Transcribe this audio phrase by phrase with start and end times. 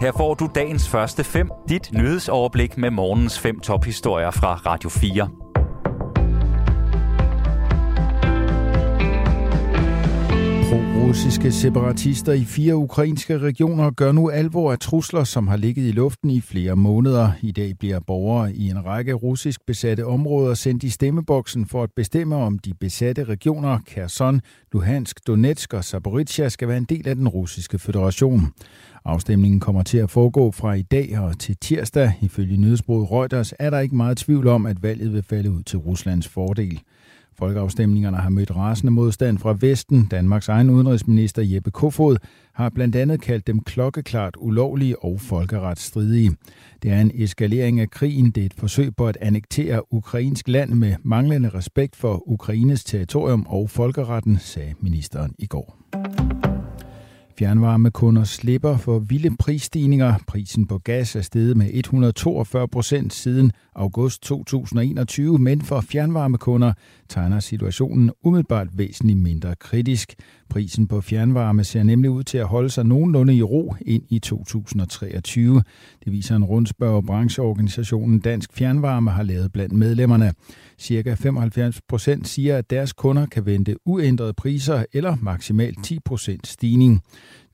[0.00, 5.49] Her får du dagens første fem, dit nyhedsoverblik med morgens fem tophistorier fra Radio 4.
[11.10, 15.92] Russiske separatister i fire ukrainske regioner gør nu alvor af trusler, som har ligget i
[15.92, 17.32] luften i flere måneder.
[17.42, 21.90] I dag bliver borgere i en række russisk besatte områder sendt i stemmeboksen for at
[21.96, 24.40] bestemme, om de besatte regioner Kherson,
[24.72, 28.52] Luhansk, Donetsk og Zaporizhia skal være en del af den russiske federation.
[29.04, 32.12] Afstemningen kommer til at foregå fra i dag og til tirsdag.
[32.20, 35.78] Ifølge nyhedsbruget Reuters er der ikke meget tvivl om, at valget vil falde ud til
[35.78, 36.80] Ruslands fordel.
[37.40, 40.06] Folkeafstemningerne har mødt rasende modstand fra Vesten.
[40.10, 42.16] Danmarks egen udenrigsminister Jeppe Kofod
[42.54, 46.36] har blandt andet kaldt dem klokkeklart ulovlige og folkeretsstridige.
[46.82, 48.30] Det er en eskalering af krigen.
[48.30, 53.46] Det er et forsøg på at annektere ukrainsk land med manglende respekt for Ukraines territorium
[53.48, 55.99] og folkeretten, sagde ministeren i går.
[57.40, 60.14] Fjernvarmekunder slipper for vilde prisstigninger.
[60.26, 66.72] Prisen på gas er steget med 142 procent siden august 2021, men for fjernvarmekunder
[67.08, 70.14] tegner situationen umiddelbart væsentligt mindre kritisk.
[70.50, 74.18] Prisen på fjernvarme ser nemlig ud til at holde sig nogenlunde i ro ind i
[74.18, 75.62] 2023.
[76.04, 80.32] Det viser en rundspørg, brancheorganisationen Dansk Fjernvarme har lavet blandt medlemmerne.
[80.78, 86.46] Cirka 75 procent siger, at deres kunder kan vente uændrede priser eller maksimalt 10 procent
[86.46, 87.02] stigning.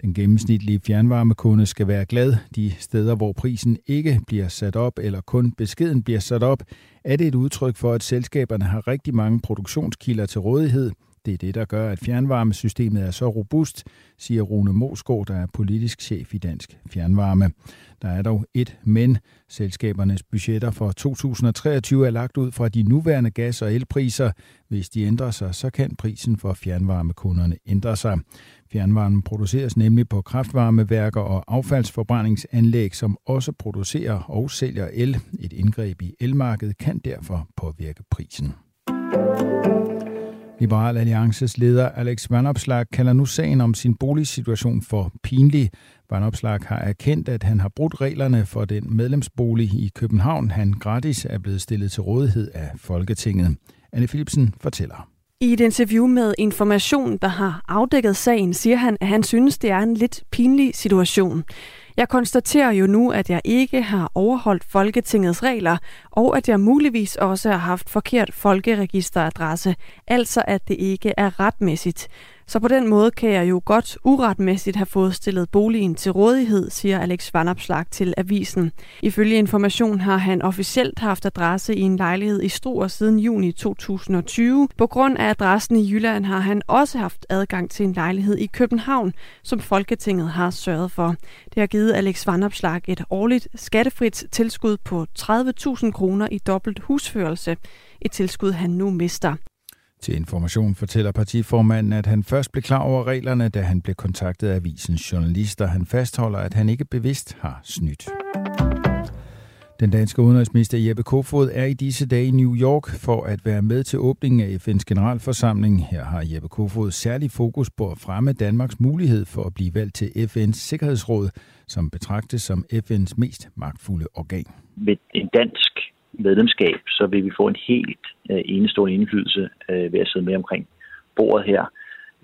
[0.03, 2.35] Den gennemsnitlige fjernvarmekunde skal være glad.
[2.57, 6.63] De steder, hvor prisen ikke bliver sat op, eller kun beskeden bliver sat op,
[7.05, 10.91] er det et udtryk for, at selskaberne har rigtig mange produktionskilder til rådighed.
[11.27, 13.85] Det er det, der gør, at fjernvarmesystemet er så robust,
[14.19, 17.51] siger Rune Mosgaard, der er politisk chef i Dansk Fjernvarme.
[18.03, 19.19] Der er dog et men.
[19.49, 24.33] Selskabernes budgetter for 2023 er lagt ud fra de nuværende gas- og elpriser.
[24.69, 28.19] Hvis de ændrer sig, så kan prisen for fjernvarmekunderne ændre sig.
[28.73, 35.19] Fjernvarmen produceres nemlig på kraftvarmeværker og affaldsforbrændingsanlæg, som også producerer og sælger el.
[35.41, 38.53] Et indgreb i elmarkedet kan derfor påvirke prisen.
[40.61, 45.71] Liberal Alliances leder Alex Vanopslag kalder nu sagen om sin boligsituation for pinlig.
[46.11, 51.27] Vanopslag har erkendt, at han har brudt reglerne for den medlemsbolig i København, han gratis
[51.31, 53.57] er blevet stillet til rådighed af Folketinget.
[53.93, 55.16] Anne Philipsen fortæller.
[55.41, 59.71] I et interview med Information, der har afdækket sagen, siger han, at han synes, det
[59.71, 61.45] er en lidt pinlig situation.
[61.97, 65.77] Jeg konstaterer jo nu, at jeg ikke har overholdt Folketingets regler,
[66.11, 69.75] og at jeg muligvis også har haft forkert folkeregisteradresse,
[70.07, 72.09] altså at det ikke er retmæssigt.
[72.49, 76.71] Så på den måde kan jeg jo godt uretmæssigt have fået stillet boligen til rådighed,
[76.71, 78.73] siger Alex Vanopslag til avisen.
[79.03, 84.69] Ifølge information har han officielt haft adresse i en lejlighed i Struer siden juni 2020.
[84.77, 88.47] På grund af adressen i Jylland har han også haft adgang til en lejlighed i
[88.47, 89.13] København,
[89.43, 91.15] som Folketinget har sørget for.
[91.45, 97.57] Det har givet Alex Vanopslag et årligt skattefrit tilskud på 30.000 kroner i dobbelt husførelse.
[98.01, 99.35] Et tilskud han nu mister.
[100.01, 104.49] Til information fortæller partiformanden, at han først blev klar over reglerne, da han blev kontaktet
[104.49, 105.67] af avisens journalister.
[105.67, 108.09] Han fastholder, at han ikke bevidst har snydt.
[109.81, 113.63] Den danske udenrigsminister Jeppe Kofod er i disse dage i New York for at være
[113.63, 115.87] med til åbningen af FN's generalforsamling.
[115.87, 119.95] Her har Jeppe Kofod særlig fokus på at fremme Danmarks mulighed for at blive valgt
[119.95, 121.29] til FN's Sikkerhedsråd,
[121.69, 124.45] som betragtes som FN's mest magtfulde organ.
[124.77, 125.76] Med en dansk
[126.19, 130.37] medlemskab, så vil vi få en helt øh, enestående indflydelse øh, ved at sidde med
[130.37, 130.69] omkring
[131.17, 131.63] bordet her.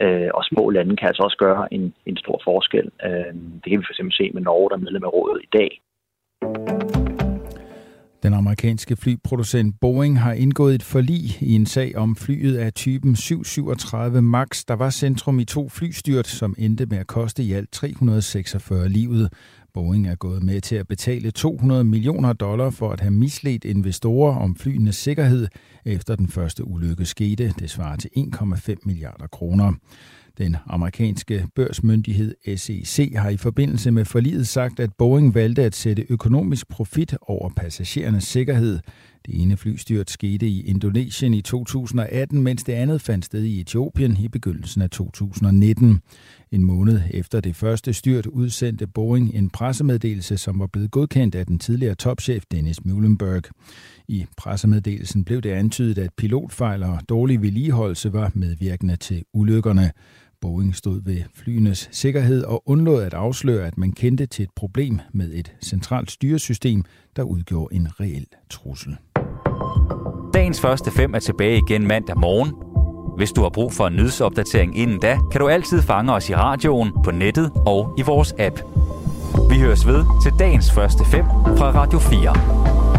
[0.02, 2.90] Øh, og små lande kan altså også gøre en, en stor forskel.
[3.06, 5.50] Øh, det kan vi for eksempel se med Norge, der er medlem af rådet i
[5.58, 5.70] dag.
[8.22, 13.16] Den amerikanske flyproducent Boeing har indgået et forlig i en sag om flyet af typen
[13.16, 17.72] 737 MAX, der var centrum i to flystyrt, som endte med at koste i alt
[17.72, 19.32] 346 livet.
[19.74, 24.36] Boeing er gået med til at betale 200 millioner dollar for at have misledt investorer
[24.36, 25.48] om flyenes sikkerhed,
[25.84, 27.54] efter den første ulykke skete.
[27.58, 29.72] Det svarer til 1,5 milliarder kroner.
[30.38, 36.06] Den amerikanske børsmyndighed SEC har i forbindelse med forliget sagt, at Boeing valgte at sætte
[36.08, 38.78] økonomisk profit over passagerernes sikkerhed.
[39.26, 44.16] Det ene flystyrt skete i Indonesien i 2018, mens det andet fandt sted i Etiopien
[44.16, 46.00] i begyndelsen af 2019.
[46.50, 51.46] En måned efter det første styrt udsendte Boeing en pressemeddelelse, som var blevet godkendt af
[51.46, 53.42] den tidligere topchef Dennis Muhlenberg.
[54.08, 59.92] I pressemeddelelsen blev det antydet, at pilotfejl og dårlig vedligeholdelse var medvirkende til ulykkerne.
[60.42, 65.00] Boeing stod ved flyenes sikkerhed og undlod at afsløre, at man kendte til et problem
[65.12, 66.84] med et centralt styresystem,
[67.16, 68.96] der udgjorde en reel trussel.
[70.34, 72.52] Dagens første fem er tilbage igen mandag morgen.
[73.16, 76.34] Hvis du har brug for en nyhedsopdatering inden da, kan du altid fange os i
[76.34, 78.60] radioen, på nettet og i vores app.
[79.50, 81.24] Vi høres ved til dagens første fem
[81.58, 82.91] fra Radio 4.